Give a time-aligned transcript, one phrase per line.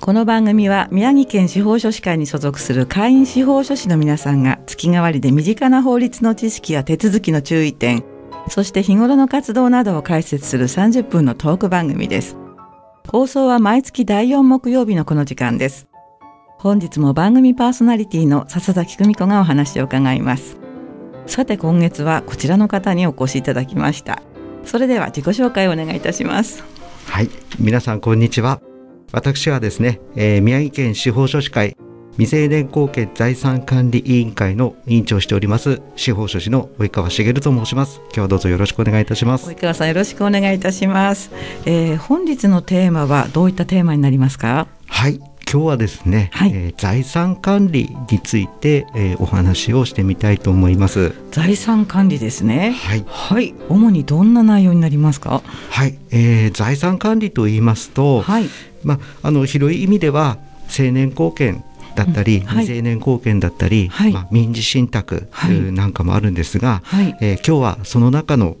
[0.00, 8.04] この番組は宮城県司法書士会に所属する会員司法書士の皆さんが月替わりで身近な法律の知識や手続きの注意点
[8.48, 12.36] そして日頃の活動などを解説する30分のトーク番組です
[13.10, 15.88] 放送は毎月第4木曜日のこの時間です。
[16.58, 20.58] 本日も番組パーソナリティの笹崎久美子がお話を伺います。
[21.26, 24.22] さて今月はこちらの方にお越しいただきました。
[24.64, 26.62] それでは自己紹介をお願いいたします。
[27.06, 28.60] はい皆さんこんにちは。
[29.12, 31.76] 私はですね、えー、宮城県司法書士会
[32.12, 38.00] 未成年後見財産管理委員会の委員長をしております司法書士の及川茂と申します。
[38.06, 39.48] 今日はどうぞよろしくお願いいたします。
[39.50, 41.30] 及川さんよろしくお願いいたします、
[41.64, 44.66] えー、本日のテーマはどういったテーマになりますか？
[44.86, 45.20] はい
[45.52, 51.12] 今日はですね、はい、えー、財産管理について、えー、お話をしてみたいと思います。
[51.32, 52.70] 財産管理ですね。
[52.70, 55.42] はい、はい、主にどんな内容になりますか？
[55.70, 58.46] はい、えー、財産管理と言いますと、はい、
[58.84, 65.28] まああの広い意味では成年後見だったり、未成年後見だったり、はい、まあ、民事信託
[65.72, 68.56] なんかもあるんですが、はい、えー、今日はその中の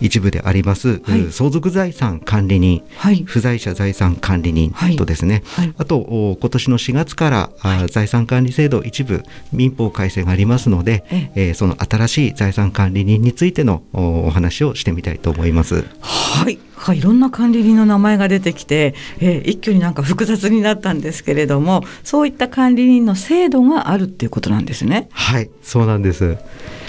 [0.00, 2.82] 一部であります、はい、相続財産管理人、
[3.24, 5.42] 不在者財産管理人とですね、
[5.78, 11.04] あと今年の4月から、あ財産管理制度一部民法改正がありますので、
[11.34, 15.84] えー、その新しい財産管理人についてのお話をしてみたいと思います。
[16.00, 25.08] はいはい、いろんな管理人の名前が出てきて、えー、一挙になんか複雑になったんですけれどもそういった管理人の制度があるっていうことなんですね。
[25.12, 26.36] はいそうなんです。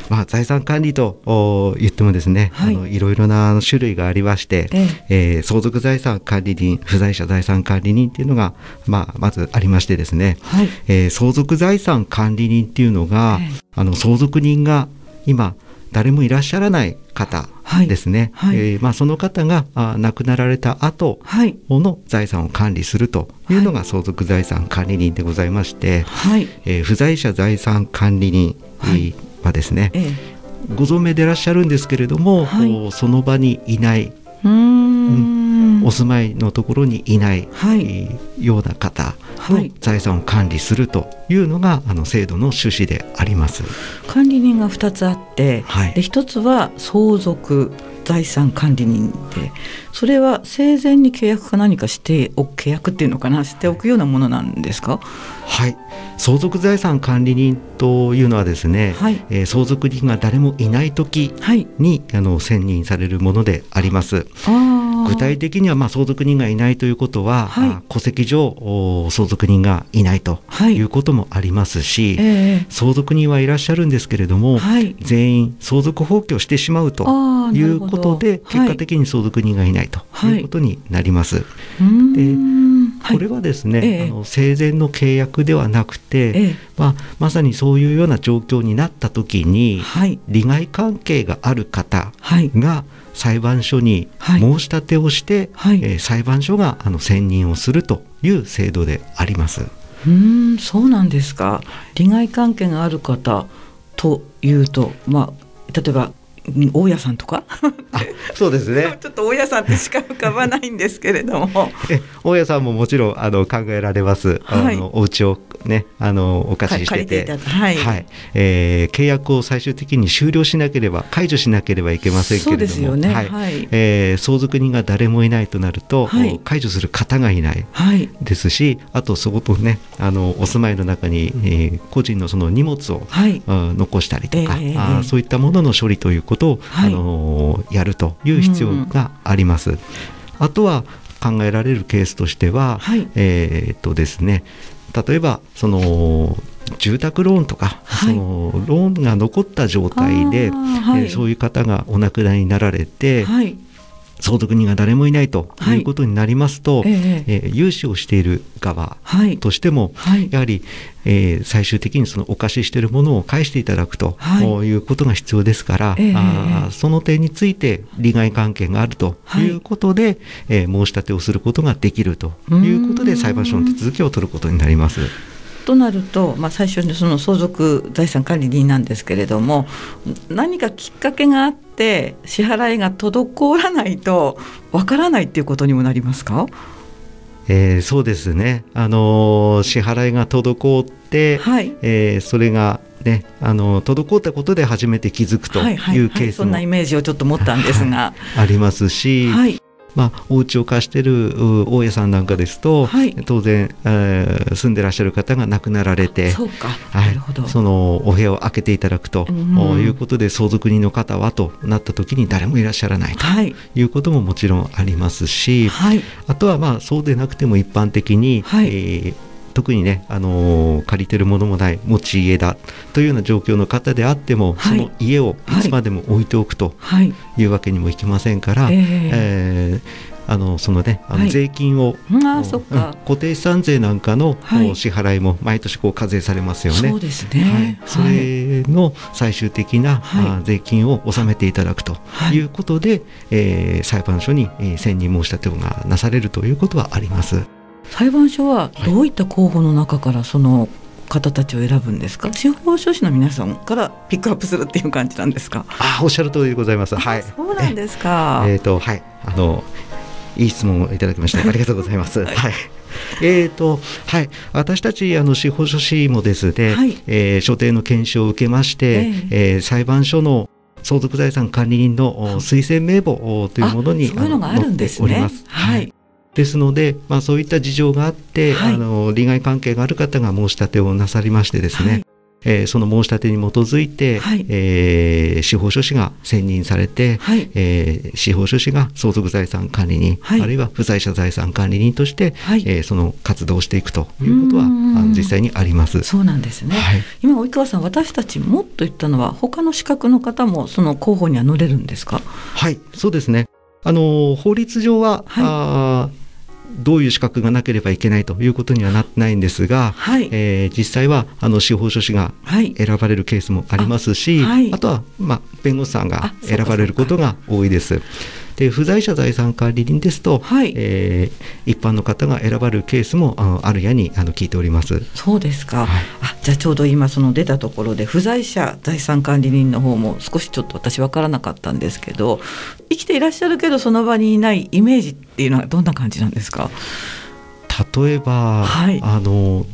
[0.10, 5.36] まあ、財産管理と言ってもですね、はい、あのいろいろな種類がありまして、ええ。
[5.38, 8.54] えー、相続財産管理人不在者財産管理人っていうのが、
[8.86, 13.46] まあ、まずありましてですね、はい、えー、相続財産管理人っていうのが、え、
[13.76, 14.88] あの相続人が
[15.26, 15.56] 今
[15.94, 17.48] 誰もいらっしゃらない方
[17.88, 18.58] ですね、はい。
[18.58, 21.20] はい、えー、まあ、その方があ亡くなられた後
[21.70, 28.58] の財産を管理するというのが相続財産管理人でございまして、はい、えー、不在者財産管理人
[29.44, 34.12] はですね、ええ、ご存命でいらっしゃるんですけれども、その場にいない。
[34.44, 35.43] うん
[35.84, 39.16] お住まいのところにいない、はい、ような方
[39.50, 43.64] の財産を管理するというのが、あの制度の趣旨であります。
[44.08, 47.72] 管理人が2つあって、はい、で1つは相続
[48.06, 49.52] 財産管理人で
[49.94, 55.00] それは生前に契約か何かしてお契約っていうのかなしておくようなものなんですか？
[55.46, 55.78] はい。
[56.18, 61.34] 相続財産管理人というのはですね、はい、えー、相続人が誰もいない時
[61.80, 64.26] に、はい、あの選任されるものであります。
[65.06, 68.56] 具体的にはまあ相続人がいないということは、はい、戸籍上
[69.12, 70.40] 相続人がいないと
[70.72, 70.80] い。
[70.80, 77.04] うこともありますし、はいえー、相続人はいらっしゃるんですけれども、はい、全員相続放棄をしてしまうと
[77.54, 81.44] いうことで結果的に相続人がいないということになります。
[82.16, 82.36] で
[83.12, 89.82] これはですね、えー、あの生前の契約ではなくて、えー、まあ、まさにそういうような状況になった時に、
[90.28, 92.12] 利害関係がある方
[92.56, 99.66] が、裁判所に申し立てをして、はい、えー、裁判所があの選任をするという制度であります。
[100.08, 101.62] うんそうなんですか。
[101.96, 103.46] 利害関係がある方
[103.96, 106.12] というと、まあ、例えば
[106.74, 107.44] 大家さんとか？
[108.36, 108.98] そうですね。
[109.02, 111.72] ちょっと大家さんってしか浮かばないんですけれども。
[111.90, 117.32] え大家さんももちろんあの考えられます、はい、あのお家をねあのお貸ししてて。
[117.32, 127.66] はい、はい、えー、契約を最終的に終了しなければ解除しなければいけませんけれども、ね、はい、はい、えー、相続人が誰もいないとなると、はい、解除する方がいない
[128.22, 139.72] ですし、あとそことねあのお住まいの中に、えー、個人のその荷物を、はい、残したりとか、えー、あそういったものの処理ということを、はい、あのやるという必要があります。
[139.72, 139.80] うん、
[140.40, 140.84] あとは
[141.22, 144.44] 考えられるケースとしては、はい、えー、っとですね
[145.08, 146.36] 例えばその
[146.80, 153.58] 住宅ローンとか、はい、そのローンが残った状態で、はい、えー、そういう方がお亡くなりになられて、はい、
[154.24, 155.82] 相続人が誰もいないとい。
[155.82, 158.96] うことになりますと、はい、えー、えー、融資をしている側
[159.42, 160.64] としても、はい、やはり、
[161.04, 169.42] えー、最終的にそのお貸ししているものを返していただくと、はい、いうことが必要ですから、えー、あその点について利害関係があるとい。
[169.50, 170.18] うことで、はい、
[170.50, 175.33] えー、申し立てをすることができるということで裁判所の手続きを取ることになります。
[175.66, 179.66] となると、まあ、最初にその相続財産管理人なんですけれども
[180.30, 184.38] 何かきっかけがあって支払いが滞らないと
[184.72, 186.46] わからないっていうことにもなりますか？
[187.50, 199.60] えー、そうですね、あのー、支払いが滞って、はい、えー、それがね、あの滞ったことで初めて気づくというケースも、はいはいはい、そんなイメージをちょっと持ったんですが、 ありますし、はい、
[199.96, 201.34] まあ、お家を貸してる
[201.68, 213.26] 大家さんなんかですと、はい、当然、えー、住んでらっしゃる方が亡くなられてそうか、はい、そのお部屋を開けていただくと、うん、いうことで相続人の方はとなった時に誰もいらっしゃらないと
[213.76, 222.58] いうことももちろんありますし、はい、あとはまあそうでなくても一般的に、はい、えー特にね、あのー、借りてるものもない持ち家だ
[222.94, 225.62] というような状況の方であっても、はい、その家をい。
[225.62, 226.74] つまでも置いておくと
[227.38, 227.44] い。
[227.46, 228.78] うわけにもいきませんから、はい、え。
[228.78, 228.84] ー、
[229.14, 232.96] えーあのそのねあの税金を、はい、あそっか。
[233.06, 236.90] 固定資産税なんかの、はい、支払いも毎年こう課税されますよね。
[236.90, 241.98] そうですね、はい、それの最終的な、はい、税金を納めていただくと
[242.32, 242.40] い。
[242.40, 243.02] うことで、はい、
[243.32, 247.63] えー、裁判所に、えー、選任申し立てがなされるということはあります。
[247.90, 249.10] 裁判所はどうい。
[249.10, 250.68] った候補の中からその
[251.10, 252.34] 方たちを選ぶんですか？
[252.34, 255.66] 司法書士の皆さんからピックアップするっていう感じなんですか？
[255.80, 256.96] あおっしゃる通りでございます。
[256.96, 257.24] はい。
[257.24, 258.44] そうなんですか。
[258.48, 259.04] えっ、ー、とはい。
[259.26, 259.64] あの
[260.36, 262.24] いい質問をいただきましてありがとうございます。
[262.24, 262.54] はい、はい、
[263.22, 270.50] えーとはい、私たちあの司法書士もですね、はい、えー、所定の研修を受けまして、えー、えー、裁判所の
[270.82, 275.30] 相続財産管理人の推薦名簿というものにそういうのがあるんですね。
[275.48, 275.94] はい、
[276.36, 282.06] ですので、まあ、そういった事情があって、はい、あの利害関係がある方が申し立てをなさりましてですね、はい、
[282.46, 296.02] えー、その申し立てに基づいて、はい、えー、司法書士が選任されて、はい、えー、司法書士が相続財産管理人、はい、あるいは不在者財産管理人として、はい、えー、その活動をしていくということはあの実際にあります。
[296.02, 302.22] そうなんですね、はい、今及川さん私たちもっと言ったのは他の資格の方もその候補には乗れるんですか？
[302.56, 303.46] はいそうですね。
[303.86, 306.10] あの法律上は、はい、あ
[306.70, 312.34] どういう資格がなければいけないということにはなってないんですが、はい、えー、実際はあの司法書士が
[312.78, 318.02] 選ばれるケースもありますし、はい、あとは、まあ、弁護士さんが選ばれることが多いです。
[318.56, 325.04] で不在者財産管理人ですと、はい、えー、一般の方が選ばれるケースもああるやにあの聞いております。
[325.16, 325.88] そうですか、はい、
[326.22, 332.40] あじゃあちょうど今その出たところで不在者財産管理人の方も少しちょっと私分からなかったんですけど
[332.90, 336.70] 生きていらっしゃるけどその場にいないイメージっていうのはどんな感じなんですか？
[337.96, 339.66] 例えば、はい、あの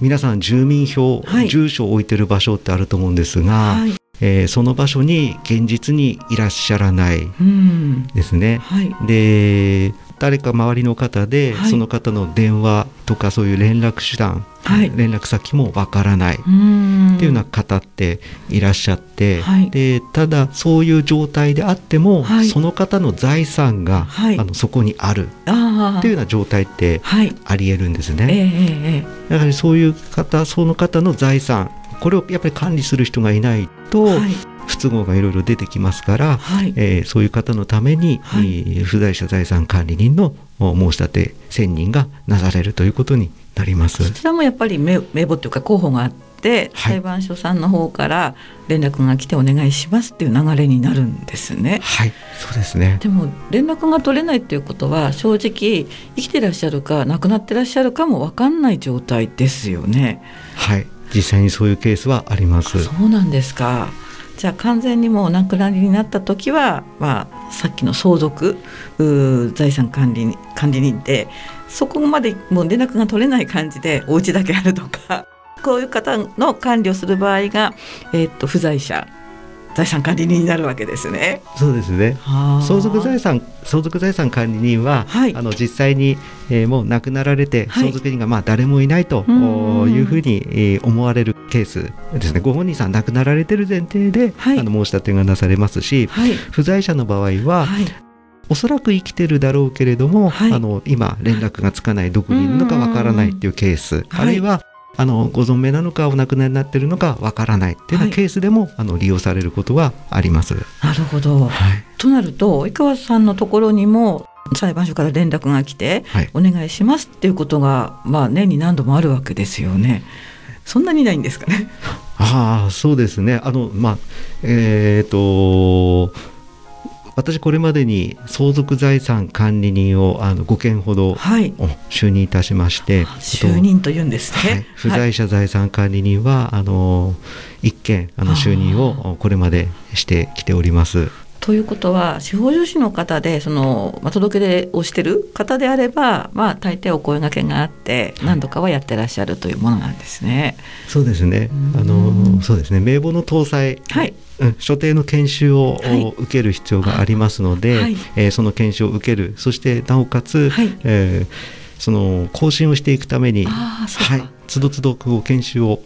[0.00, 7.28] 皆さん住民票、はい、住所を置いてる場所ってあると思うんですが、はい、えー、その場所に現実にいらっしゃらない
[8.14, 8.58] ですね。
[8.62, 27.00] はい、で誰か周りの方で、はい、その方の電話とかそういう連絡手段、はい、連絡先もわからないっていうような方っていらっしゃって、はい、でただそういう状態であっても、その方の財産が、あのそこにあるっていうような状態って
[27.44, 28.26] ありえるんですね。
[28.28, 34.30] えー、やはりそういう方その方の財産これをやっぱり管理する人がいないと、はい、
[34.66, 44.04] 不都合がいろいろ出てきますから、はい、えー、そういう方のために、はい、不在者財産管理人の申し立て選任がなされるということになります。
[44.04, 48.36] そちらもやっぱり名簿というか候補があって、裁判所さんの方から
[48.68, 51.80] 連絡が来てお願いしますっていう流れになるんですね。
[51.82, 52.98] はい、そうですね。
[53.00, 60.22] でも連絡が取れないっていうことは正直生きてらっしゃるか亡くなってらっしゃるかもわかんない状態ですよね。
[60.54, 62.84] はい、実際にそういうケースはあります。
[62.84, 63.88] そうなんですか。
[64.36, 68.56] じゃあ完全にもうお亡くなりになった時は、まあ、さっきの相続
[69.54, 71.26] 財産管理管理人で
[71.68, 75.26] そこまでもう連絡が取れない感じでお家だけあるとか。
[75.62, 77.74] こういう方の管理をする場合が、
[78.12, 79.06] えー、っと不在者。
[79.74, 81.42] 財産管理人になるわけですね。
[81.56, 82.16] そうですね。
[82.24, 86.18] 相続財産相続財産管理人は、はい、あの実際に、
[86.50, 92.40] えー、もう亡くなられて、相続人がまあ誰もいないというふうに、えー、思われるケースですね。
[92.40, 97.84] ご本人さん亡くなられてる前提で、はい、あの申し立てがなされますし、はい、不在者の場合は、はい。
[98.50, 104.62] おそらく生きてるだろうけれども、はい、あの今連絡がつかないどこにいるのかわからないっていうケース、あるいは
[104.98, 110.54] あのご存命なのかお亡くなりになっているのかわからないっていうようなケースでも、はい、あの利用されることはあります。
[110.82, 111.50] なるほど、はい、
[111.98, 120.02] となると及川さんのところにも裁判所から連絡が来て、はい、お願いしますっていうことが、まあ、年に何度もあるわけですよね。
[120.64, 121.70] そんなにないんですかね。
[122.18, 123.98] ああそうですねあの、まあ
[124.42, 126.12] えーと
[127.18, 131.52] 私これまでに相続財産管理人をあの5件ほど、はい、
[131.90, 137.16] 就任いたしまして、就任というんですね、はい、不在者財産管理人は、あの
[137.64, 141.10] 1件あの就任をこれまでしてきております。
[141.40, 150.56] ということは司法書士の方でその、まあ、届け出をしてる方であれば、まあ、大抵お声がけがあって何度かはやってらっしゃるというものなんですね。
[150.88, 151.50] そうですね。
[151.74, 152.80] あのそうですね。
[152.80, 154.14] 名簿の搭載、はい、
[154.58, 155.80] 所定の研修を、
[156.18, 159.34] 受ける必要がありますので、はい、えー、その研修を受ける。
[159.36, 165.80] そしてなおかつ、はい、えー、その更新をしていくためにはいつどつどこう研修を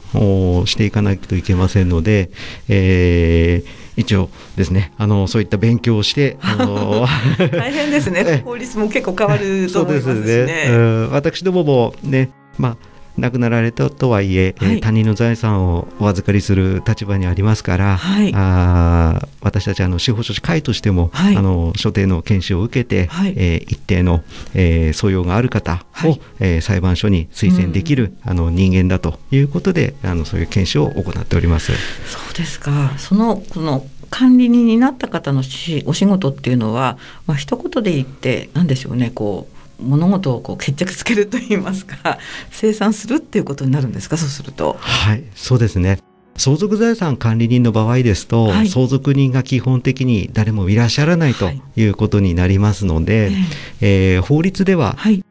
[0.66, 2.30] していかないといけませんので、
[2.68, 7.06] えー一応ですねあのそういった勉強をしてあの
[7.52, 8.40] 大変ですね。
[8.44, 10.46] 法律も結構変わると思いますね。
[10.46, 24.22] ね、私どももねまあ亡くなられたとはいえ、はい、他人の財産をお預かりする立場にありますから、はい、あ私たちあの司法書士会としても、はい、あの所定の研修を受けて、はい、えー、一定の、
[24.54, 31.72] えー、素養がある方を、はい、えー、裁判所に推薦できる、うん、あの人間だということであのそういう研修を行っております。
[32.06, 32.92] そうですか。
[32.98, 39.51] そのこの管理人になった方のしお仕事っていうのは、まあ一言で言って何でしょうねこう
[39.82, 42.18] 物事をこう決着つけると言いますか
[42.50, 44.76] 生産するっていうことになるんですかそうすると。
[44.78, 45.98] はいそうですね。
[46.36, 51.84] 相続財産管理人の場合ですと、はい、相続人が基本的に誰もいらっしゃらないとい。
[51.84, 53.34] うことになりますので、はい、
[53.82, 55.22] えー、法律では、はい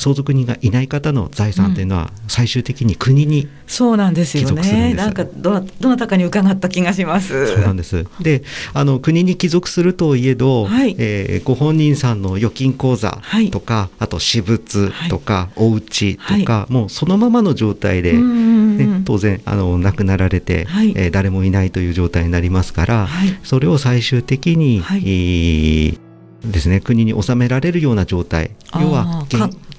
[0.00, 4.94] 相続人がいない方の財産というのは最終的に国にそうなんですよね。
[4.94, 7.48] なんかどなどなたかに伺った気がします。
[7.48, 8.06] そうなんです。
[8.20, 8.42] で、
[8.72, 13.20] あの国に帰属するといえど、はい、えー、ご本人さんの預金口座
[13.52, 23.08] とか、はい、あと私物とか、はい、お家とか、はい、もうそのままの状態で、ね、当然あの亡くなられて、はい、えー、誰もいないという状態になりますから、
[23.44, 26.09] それを最終的に、はい、えー
[26.44, 28.50] ですね国に納められるような状態。
[28.74, 29.26] 要は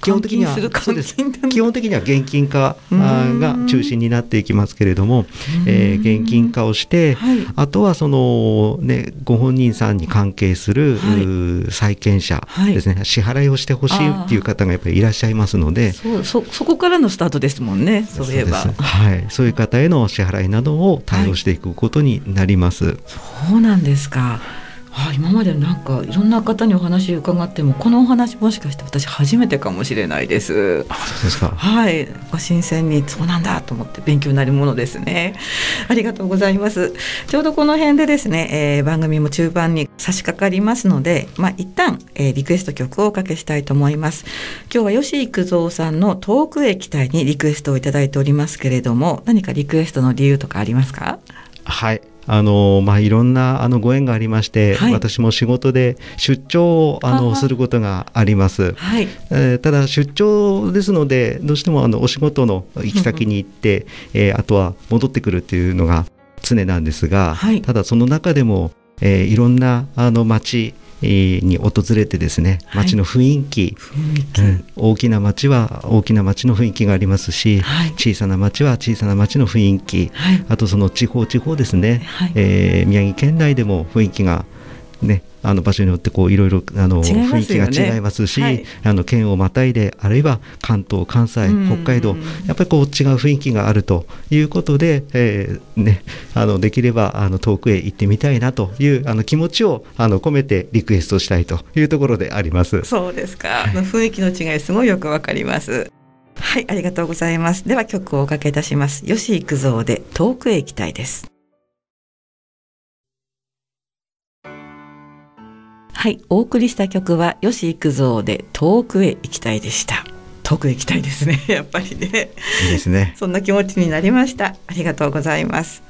[0.02, 1.14] 基本的にはそうです。
[1.48, 5.26] 基本的には現金化が中心になっていきますけれども、
[5.64, 18.58] えー、現金化をして、はい、あとはその、ね、ご本人さんに関係する、はい、債権者ですね、はい、支払いをしてほしいっていう方がやっぱりいらっしゃいますのでそそそこからのスタートですもんねそういえば。
[18.58, 22.96] はい、そういう方への支払いなどを対応していくことになります。
[23.06, 24.40] そうなんですか
[24.94, 30.84] あ今までなんかいろんな方にお話伺ってもこのお話もしかして私初めてかもしれないです。
[30.88, 31.48] あそうですか。
[31.48, 35.34] はい、ご新鮮にそうなんだと思って勉強になるものですね。
[35.88, 36.92] ありがとうございます。
[37.26, 44.24] ちょうどこの辺でですね、えー、番組も中盤に差し掛かりますので、まあ一旦、えー、リクエスト曲をおかけしたいと思います。
[44.72, 51.18] 今日は吉幾三さんの遠くへ行きたいにリクエストをいただいておりますけれども、何かリクエストの理由とかありますか？
[51.64, 52.02] はい。
[52.26, 59.08] あのまあ、いろんなあのご縁がありまして、はい、私も仕事で出張をあのすることがあります、はい。
[59.30, 66.06] えー、ただ出張ですのでどうしてもあのお仕事の行き先に行って、えー、あとは戻ってくるっていうのが
[66.42, 73.76] 常なんですが、はい、ただその中でも、えー、いろんなあの町に訪れてですね街の雰囲気
[74.34, 84.44] はいうん、大きな街は大きな街の雰囲気がありますし、はい、小さな町は小さな町の雰囲気、はい、あとその地方地方ですね、はい、えー、宮城県内でも雰囲気が
[85.02, 96.02] ねあの場所によってこういろいろあの雰囲気が違いますし、はい、あの県をまたいであるいは関東関西北海道やっぱりこう違う雰囲気があるということで、えー、ね、
[96.34, 102.82] あのできればあの遠くへ行ってみたいなというあの気持ちをあの込めてリクエストしたいというところであります。
[102.84, 105.90] そうですか、はい、雰囲気の違いすごいよくわかります。
[106.36, 107.66] はい、ありがとうございます。
[107.66, 109.04] では曲をおかけいたします。
[109.04, 111.31] 吉幾三で遠くへ行きたいです。
[116.02, 120.04] はい、お送りした曲は吉幾三で遠くへ行きたいでした。
[120.42, 121.40] 遠くへ行きたいですね。
[121.46, 122.06] やっぱりね。
[122.64, 123.14] いいですね。
[123.16, 124.56] そんな気持ちになりました。
[124.66, 125.84] ありがとうございます。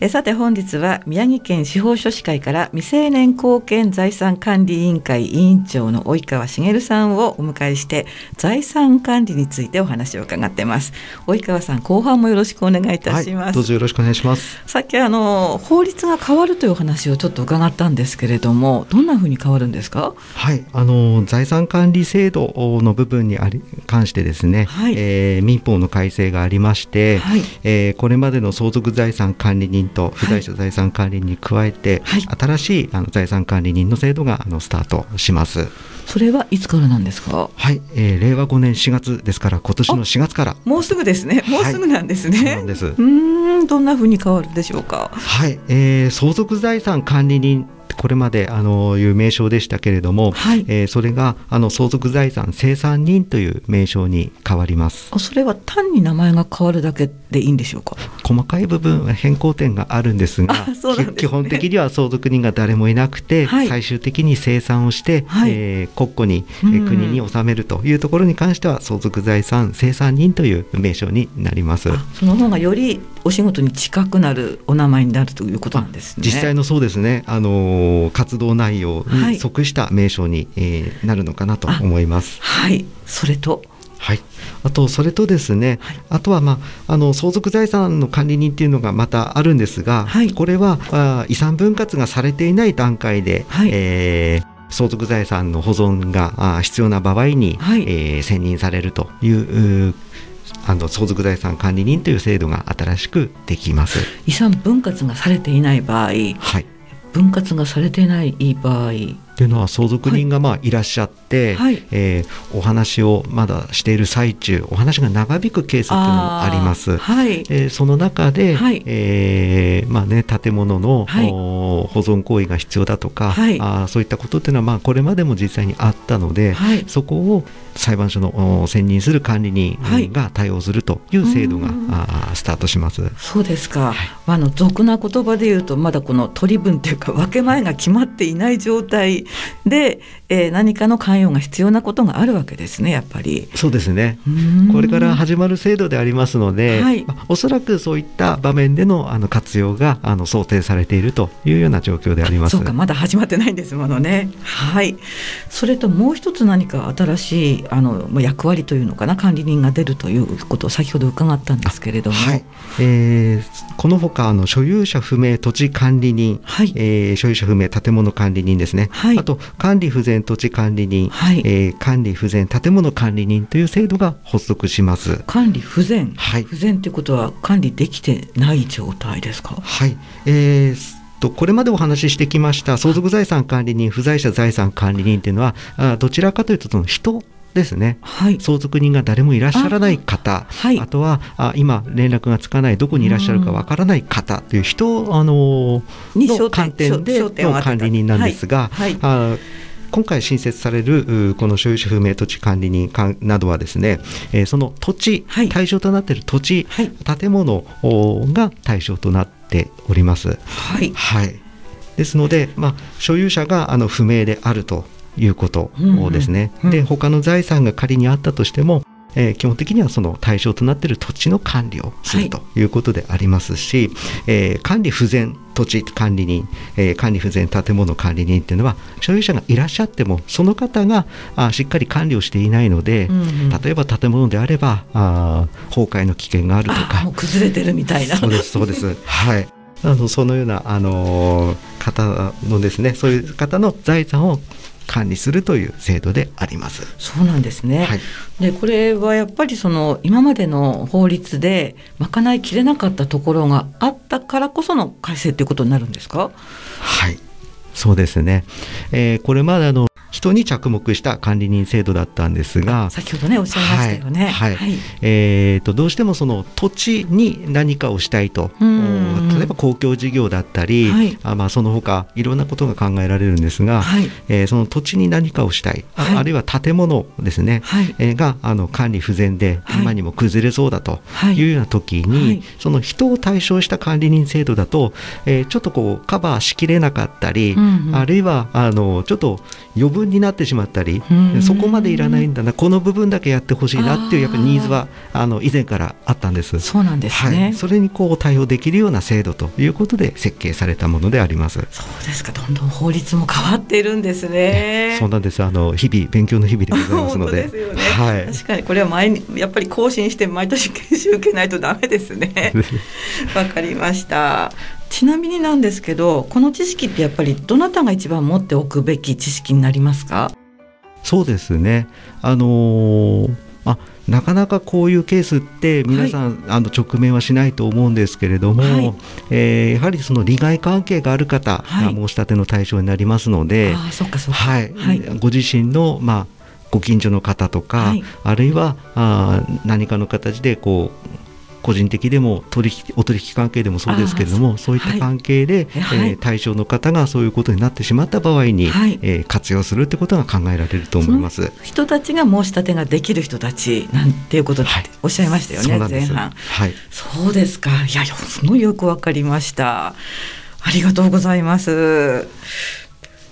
[0.00, 10.92] えさて本日は宮城県司法書士会から未成年後見財産管理委員会委員長の及川茂さんをお迎えして財産管理についてお話を伺ってます。
[11.26, 14.62] 及川さん後半もよろしくお願いいたします、はい、どうぞよろしくお願いします。
[14.68, 20.14] さっきあの法律が変わるというお話をちょっと伺ったんですけれどもどんなふうに変わるんですか？
[20.34, 35.68] はいあの財産管理制度の部分にあり関してですね、はい、えー、民法の改正がありまして、はい、えー、これまでの相続財産管理人と不在者財産管理に加えて、はい、新しいあの財産管理人の制度があのスタートします。
[36.06, 37.50] それはいつからなんですか？
[37.54, 41.42] はい、えー、令和5年4月ですから今年の4月からもうすぐですね。
[41.48, 42.38] もうすぐなんですね。
[42.38, 42.94] はい、なんです。
[42.96, 45.10] うんどんなふうに変わるでしょうか？
[45.12, 47.66] はい、えー、相続財産管理人
[47.98, 57.96] これまであのいう名称でしたけれども、はい、えー、それがあの相続財産生産人という名称に変わりますそれは単に名前が変わるだけでいいんでしょうか？
[58.28, 60.74] 細かい部分変更点があるんですが、ね、
[61.16, 71.88] 基本的には相続人が誰もいなくて、はい、最終的に生産をして、はい、えー、国庫に、えー、国に納めるというところに関しては相続財産生産人という名称になります。
[72.12, 76.22] その方がよりお仕事に近くなるお名前になるということなんですね。
[76.26, 77.24] 実際のそうですね。
[77.26, 82.42] あの活動内容に即した名称に、はい、えー、なるのかなと思います。
[82.42, 82.84] はい。
[83.06, 83.62] それと
[83.98, 84.20] はい、
[84.62, 99.94] あとそれとですね、はい、あとは、まあ、あの相続財産の管理人っていうのがまたあるんですが、はい、これはあ遺産分割がされていない段階で、はい、えー相続財産の保存が必要な場合に、はい、えー、選任されるという
[100.66, 103.98] あの相続財産管理人という制度が新しくできます。
[104.26, 106.66] 遺産分割がされていない場合、はい、
[107.12, 108.90] 分割がされていない場合。
[108.90, 108.94] っ
[109.36, 111.17] ていうのは相続人がまあいらっしゃって、
[111.54, 116.96] はい、えー、お話をまだしている最中お話が長引くケースっていうのもあります。
[116.96, 127.44] はい、えー、その中で、はい、えー、まあね、建物の、はい、保存行為が必要だとか、はい、あそういったことっていうのはまあこれまでも実際にあったので、はい、そこを
[127.74, 129.78] 裁判所の選任する管理人
[130.12, 133.02] が対応するという制度が、あスタートします。
[133.18, 133.94] そうですか、
[134.26, 139.26] あの俗な言葉で言うとまだこの取り分というか分け前が決まっていない状態
[139.64, 143.48] で、えー、何かの関与が必要なことがあるわけですねやっぱり。
[143.54, 144.18] そうですね
[144.72, 152.56] これから始まる制度でありますので、はい、おそらくそういった場面でのあの活用があの想定されているというような状況であります。
[152.56, 154.30] そうかまだ始まってないんですものね。
[154.42, 154.96] はい
[155.50, 162.16] それともう一つ何か新しいあの役割というのかな管理人が出るということを先ほど伺ったんですけれども。
[162.16, 162.44] はい
[162.80, 175.22] えー、このほかあの所有者不明土地管理人、はいえー、所有者不明建物管理人ですね、はい、あと管理不全土地管理人、はい、えー、管理不全建物管理人という制度が発足します。
[175.26, 179.56] 管理不全、はい、不全ということは管理できてない状態ですか？
[179.60, 179.96] はい、
[180.26, 190.36] えーとこれまでお話ししてきました相続財産管理人不在者財産管理人というのはあどちらかというとその人ですね、はい、相続人が誰もいらっしゃらない方。
[190.36, 195.82] あはい、あとはあ今連絡がつかないどこにいらっしゃるかわからない方という人、あの
[196.14, 197.30] の観点での
[197.62, 199.36] 管理人なんですが、はい、あ
[199.90, 204.00] 今回新設されるこの所有者不明土地管理人などはですね、
[204.32, 206.66] えー、その土地、対象となっている土地、
[207.18, 207.64] 建物
[208.32, 210.38] が対象となっております。
[210.46, 211.34] はい、はい、
[211.96, 214.84] ですので、まあ、所有者があの不明であると
[215.16, 215.70] いうこと
[216.12, 216.52] ですね。
[216.62, 218.84] うんうん、で他の財産が仮にあったとしても
[219.18, 223.96] えー、基本的にはその対象となっている土地の管理をするということでありますし、はい、
[224.28, 231.04] えー、管理不全土地管理人、えー、管理不全建物管理人っていうのは所有者がいらっしゃってもその方が
[231.34, 237.10] あしっかり管理をしていないので、うんうん、例えば建物であればあ崩壊の危険があるとか。
[237.16, 238.16] 崩れてるみたいな。
[238.16, 238.96] そうですそうです。
[239.04, 239.48] はい。
[239.84, 244.40] あのそのような、あの方のですねそういう方の財産を
[244.88, 246.82] 管理するという制度であります。
[246.98, 247.84] そうなんですね。
[247.84, 248.00] はい、
[248.40, 256.30] でこれはやっぱりその今までの法律で賄いきれなかったところがあったからこその改正ということになるんですか？
[256.80, 257.18] はい、
[257.74, 258.44] そうですね。
[258.90, 268.50] えー、これまでの人に着目した管理人制度だったんですが先ほどねおっしゃいましたよね、はい、はい、えーと、どうしてもその土地に何かをしたいと。
[268.58, 281.00] 例えば公共事業だったり、はい、あまあ、その他いろんなことが考えられるんですが、はい、えー、その土地に何かをしたい、ああるいは建物ですね、はい、えー、があの管理不全で今にも崩れそうだと
[281.34, 281.48] い。
[281.48, 284.92] うような時に、その人を対象した管理人制度だと、
[285.26, 289.40] えー、ちょっとこうカバーしきれなかったり、うんうん、あるいはあのちょっと
[289.76, 291.02] 余分になってしまったり
[291.42, 296.58] そこまでいらないんだなこの部分だけやってほしいなっていうやっぱりニーズはあの以前からあったんです。
[296.60, 301.60] そうなんですね、はい、それにこう対応できるような制度ということで設計されたものであります。
[301.70, 302.32] そうですか。
[302.32, 304.96] どんどん法律も変わっているんですね。
[305.00, 305.42] そうなんです。
[305.42, 307.44] あの日々勉強の日々でございますので。
[307.44, 307.50] ね、
[307.96, 312.52] はい、確かにこれは毎やっぱり更新して毎年研修受けないとダメですね。
[313.34, 314.52] わかりました
[314.90, 320.32] ちなみになんですけどこの知識ってやっぱりどなたが一番持っておくべき知識になりますか？
[321.04, 321.86] そうですね。
[322.22, 328.94] あのー、あなかなかこういうケースって皆さん、はい、あの直面はしないと思うんですけれども、はい、
[329.30, 336.26] えー、やはりその利害関係がある方が申し立ての対象になりますので、はい、はい、ご自身のまあ
[336.70, 341.27] ご近所の方とか、あるいはあ何かの形でこう
[341.62, 351.52] 個人的でも取引お取引関係でもそうですけれどもそういった関係で、はい、えー、対象の方がそういうことになってしまった場合に、はい、えー、活用するってことが考えられると思います。
[351.62, 354.64] 人たちが申し立てができる人たちなんていうこと
[355.02, 357.70] おっしゃいましたよね、はい、前半、はい、そうですか。
[357.70, 359.94] いやすごいよくわかりました。
[360.60, 362.26] ありがとうございます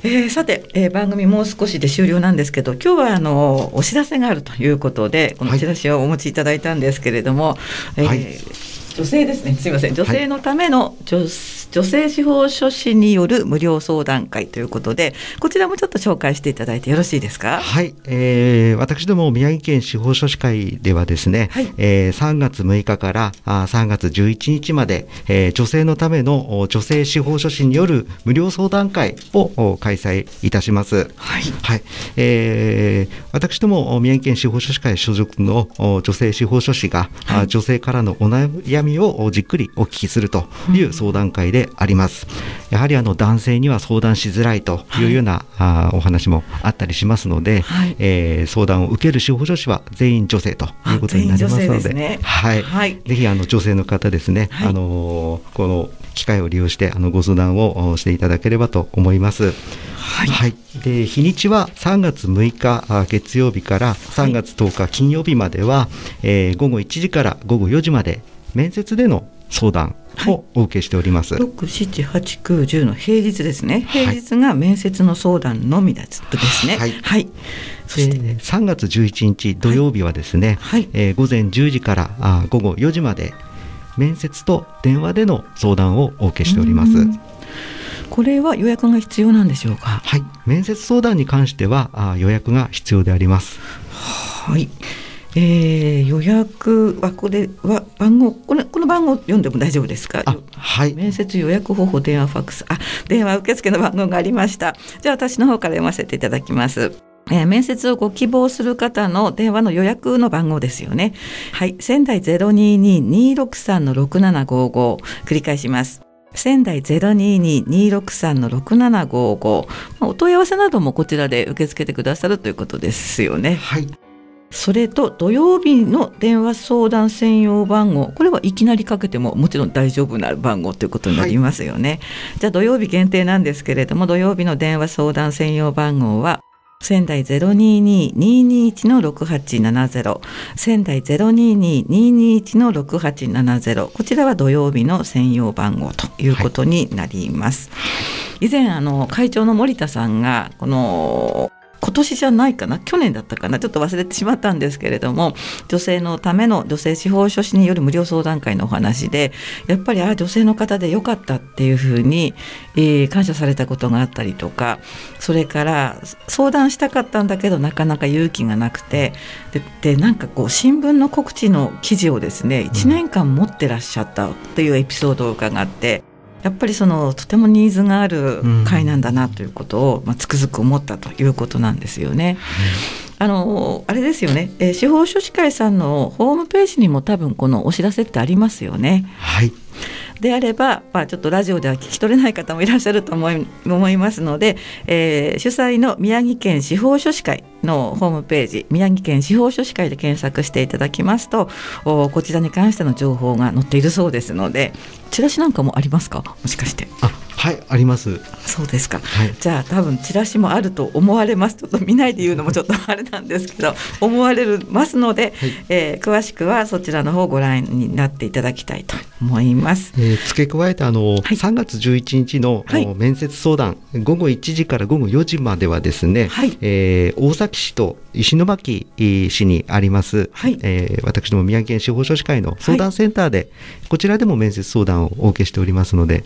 [0.02, 7.56] えー、さて、えー、番組もう少しで終了なんですけど今日はあのお知らせがあるということでこのチラシをお持ちいただいたんですけれども、
[7.96, 9.54] はい、えー、女性ですね。
[9.54, 9.94] すみません。
[9.94, 17.60] 女性のための女性女性司法書士による無料相談会ということでこちらもちょっと紹介していただいてよろしいですか？
[17.60, 31.10] はい、えー、私ども宮城県司法書士会ではですね、はい、えー、3月6日からあ3月11日まで、えー、女性のための女性司法書士による無料相談会を開催いたします。
[31.16, 31.82] はい、はい、
[32.16, 42.26] えー、私ども宮城県司法書士会所属の女性司法書士が、はい、女性からのお悩みをじっくりお聞きするという相談会であります。
[42.70, 45.06] やはりあの男性には相談しづらいとい。
[45.06, 59.52] うような、はい、あお話もあったりしますので、はい、えー、相談を受ける司法書士は全員女性ということになりますので、ね、はい、はい、ぜひあの女性の方ですね、あのこの機会を利用してあのご相談をしていただければと思います。
[59.96, 65.88] はい、はい、で日にちは3月6日月曜日から3月10日金曜日までは、はい、
[66.22, 68.20] えー、午後1時から午後4時まで
[68.54, 69.94] 面接での相談
[70.28, 71.36] をお受けしております。
[71.36, 73.86] 六七八九十の平日ですね。
[73.88, 76.22] 平日が面接の相談のみです
[76.66, 76.76] ね。
[76.76, 76.92] はい。
[77.02, 77.28] はい。
[77.86, 83.32] そして3月11日土曜日はですね、はい、えー、午前10時からあ午後4時まで
[83.96, 86.92] 面接と電話での相談をお受けしております。
[88.10, 90.00] これは予約が必要なんでしょうか？
[90.04, 93.58] はい、面接相談に関してはあ予約が必要であります。
[93.90, 94.68] はい。
[95.38, 100.24] えー、予約はこれは番号これこの番号読んでも大丈夫ですか？
[100.56, 100.94] はい。
[100.94, 104.74] 面接予約方法電話ファックスあ電話受付の番号がありました。
[105.02, 106.92] じゃあ私の方から読ませていただきます。
[107.30, 111.12] えー、面接をご希望する方の電話の予約の番号ですよね。
[111.52, 111.76] はい。
[111.80, 116.00] 仙台ゼロ二二二六三の六七五五繰り返します。
[116.34, 119.68] 仙台ゼロ二二二六三の六七五五。
[120.00, 123.56] お問い合わせなどもこちらで受け付けてくださるということですよね。
[123.56, 123.86] はい。
[124.56, 136.40] それと土曜日の電話相談専用番号これはいきなりかけてももちろん大丈夫な番号ということになりますよね、はい、じゃあ土曜日限定なんですけれども土曜日の電話相談専用番号は
[136.80, 140.20] 仙台022-221の6870
[140.56, 147.76] 仙台022-221の6870こちらは土曜日の専用番号ということになります、は
[148.40, 151.52] い、以前あの会長の森田さんがこの
[151.86, 155.34] 今年じゃないかな去年だったかなちょっと忘れてしまったんですけれども
[155.68, 159.30] 女性のための女性司法書士による無料相談会のお話で
[159.68, 162.34] やっぱりあ女性の方でよかったっていうふうに、
[162.74, 164.80] えー、感謝されたことがあったりとか
[165.20, 169.12] それから相談したかったんだけどなかなか勇気がなくて
[169.52, 169.62] で
[169.94, 176.02] でなんかこう新聞の告知の記事をですね1年間持ってらっしゃったっていうエピソードを伺って。
[176.46, 182.38] やっぱりそのとてもニーズがある会なんだなということを、まあ、つくづく思ったということなんですよね。
[183.18, 189.06] あのあれですよね、えー、司法書士会さんのホームページにも多分このお知らせってありますよね。
[189.18, 189.52] はい
[190.20, 201.48] であれば、まあ、ちょっとラジオでは聞き取れない方もいらっしゃると思い 思いますので、えー、主催の宮城県司法書士会のホームページ宮城県司法書士会で検索していただきますと
[201.84, 204.72] おこちらに関しての情報が載っているそうですので
[205.10, 206.22] チラシなんかもありますか？
[206.42, 206.88] もしかして。
[207.02, 208.18] あはいあります。
[208.46, 211.56] そうですか、はい、じゃあ多分チラシもあると思われます。
[211.56, 230.58] ちょっと見ないで言うのもちょっとあれなんですけど思われますので、はい、えー、詳しくはそちらの方をご覧になっていただきたいと思います、えー、付け加えてあの、はい、3月11日の、はい、面接相談午後1時から午後4時まではですね、はい、えー、大崎市と石巻市にあります、はい。
[230.62, 233.50] えー、私ども宮城県司法書士会の相談センターで、
[233.88, 236.24] こちらでも面接相談をお受けしておりますので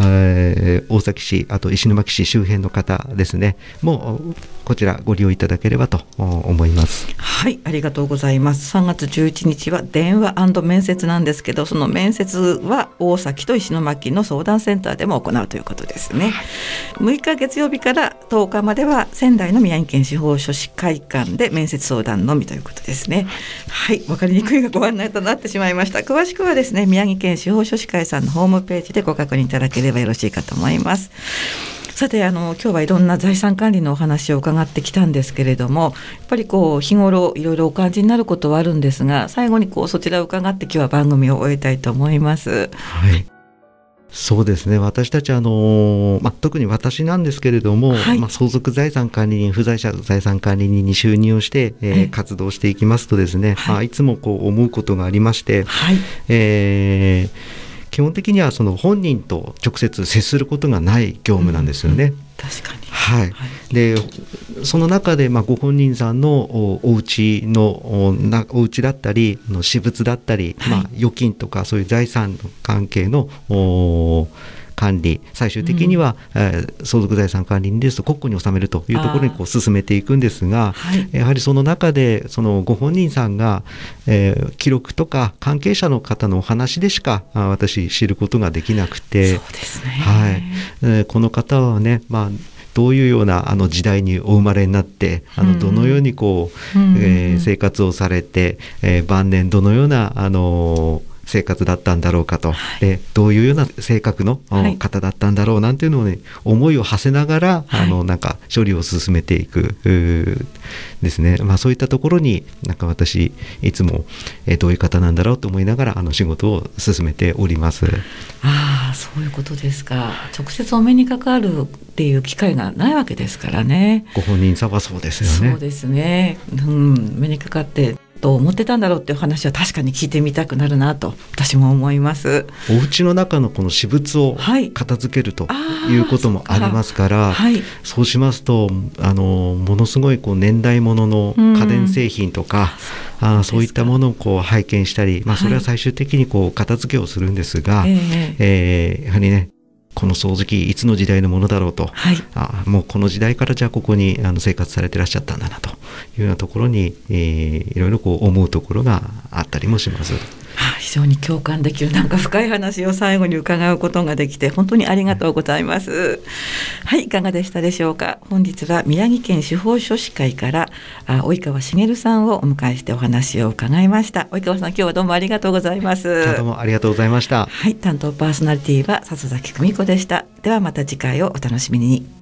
[0.00, 7.08] えー、大崎市、あと石巻市周辺の方ですね、もうこちらご利用いただければと思います。
[7.16, 8.76] はい、ありがとうございます。
[8.76, 16.32] 3月11日は電話面接なんですけど、その面接は大崎と石巻の相談センターでも行うということですね。
[16.94, 23.26] 6日月曜日から10日までは仙台の宮城県司法書士会館で面接相談のみということですね。
[23.68, 26.00] はい、わかりにくいがご案内となってしまいました。
[26.00, 31.10] 詳しくはですね、宮城県司法書士会さんのホームページでご確認いただければよろしいかと思います。
[31.94, 42.70] さてあの今日はいろんな財産管理のお話を伺ってきたんですけれどもやっぱりこう日頃いろいろお感じになることはあるんですが最後にこうそちらを伺って今日は番組を終えたいと思います。
[42.72, 43.26] はい。
[44.10, 44.76] そうですね。
[44.78, 53.74] 私たちあの、まあ、特に私なんですけれども、はい、まあ、相続財産管理人不在者財産管理人に就任をして、えー、活動していきますとですね、はい。
[53.74, 55.96] まあ、いつもこう思うことがありまして、はい。
[56.28, 57.61] えー
[57.92, 62.04] 基本的にはその本人と直接接することがない業務なんですよね。
[62.04, 62.80] うんうん、確かに。
[62.86, 63.96] はい、はい、で
[64.64, 74.26] その中でまあご本人さんのおお家のなお家だったりの私物だったり、はい、まあ、預金とかそういう財産関係のお
[74.76, 83.62] 管理最終的には、うん、えー、相続財産管理人ですと国庫に納めるというところにこう進めていくんですが、はい、やはりその中でそのご本人さんが、
[84.06, 90.42] えー、記録とか関係者の方のお話でしか私知ることができなくて、はい。
[90.82, 92.30] えー、この方はね、まあ
[92.74, 104.40] どういうようなあの時代にお生まれになってあのどのようにこう、うん、えー、生活をされて、えー、晩年どのようなあの生活だったんだろうかと、はい、でどういうような性格の
[104.78, 109.74] 方だったんだろうなんていうのをね思いを馳せながら、はい、あのなんか処理を進めていく
[111.02, 114.04] ですね、まあ、そういったところになんか私いつも、
[114.46, 117.86] えどういう方なんだろうと思いながらあの仕事を進めております。
[118.42, 124.04] ああそういうことですか直接お目にかかるっていう機会がないわけですからね。
[124.14, 125.50] ご本人さはそうですよね。
[125.52, 126.38] そうですね。
[126.66, 132.46] うん、目にかかってと思ってたんだろうっていう話は確かに聞いてみたくなるなと私も思います。
[132.70, 134.36] お家の中のこの私物を
[134.72, 135.48] 片付けると
[135.90, 142.70] いうこともありますから、はい、そうしますとあのものすごいこう年代物の家電製品とか、
[143.20, 147.90] うん、あそういったものをこう拝見したり、まあ、それは最終的にこう片付けをするんですが、はい、
[148.38, 149.51] えー、やはりね
[149.94, 155.72] この掃除機いつの時代のものだろうと、はい、あもうこの時代からじゃあここにあの生活されてらっしゃったんだなとい
[156.18, 160.14] うようなところに、えー、いろいろこう思うところがあったりもします。
[160.78, 166.20] 非常に共感できるなんか深い話を最後に伺うことができて本当にありがとうございます。
[166.84, 168.18] はい、いかがでしたでしょうか？
[168.28, 170.68] 本日は宮城県司法書士会から
[171.06, 174.28] あ及川茂さんをお迎えしてお話を伺いました。
[174.32, 176.36] 及川さん今日はどうもありがとうございます。
[176.36, 177.46] どうもありがとうございました。
[177.46, 180.26] はい、担当パーソナリティは笹崎久美子でした。
[180.42, 182.21] ではまた次回をお楽しみに。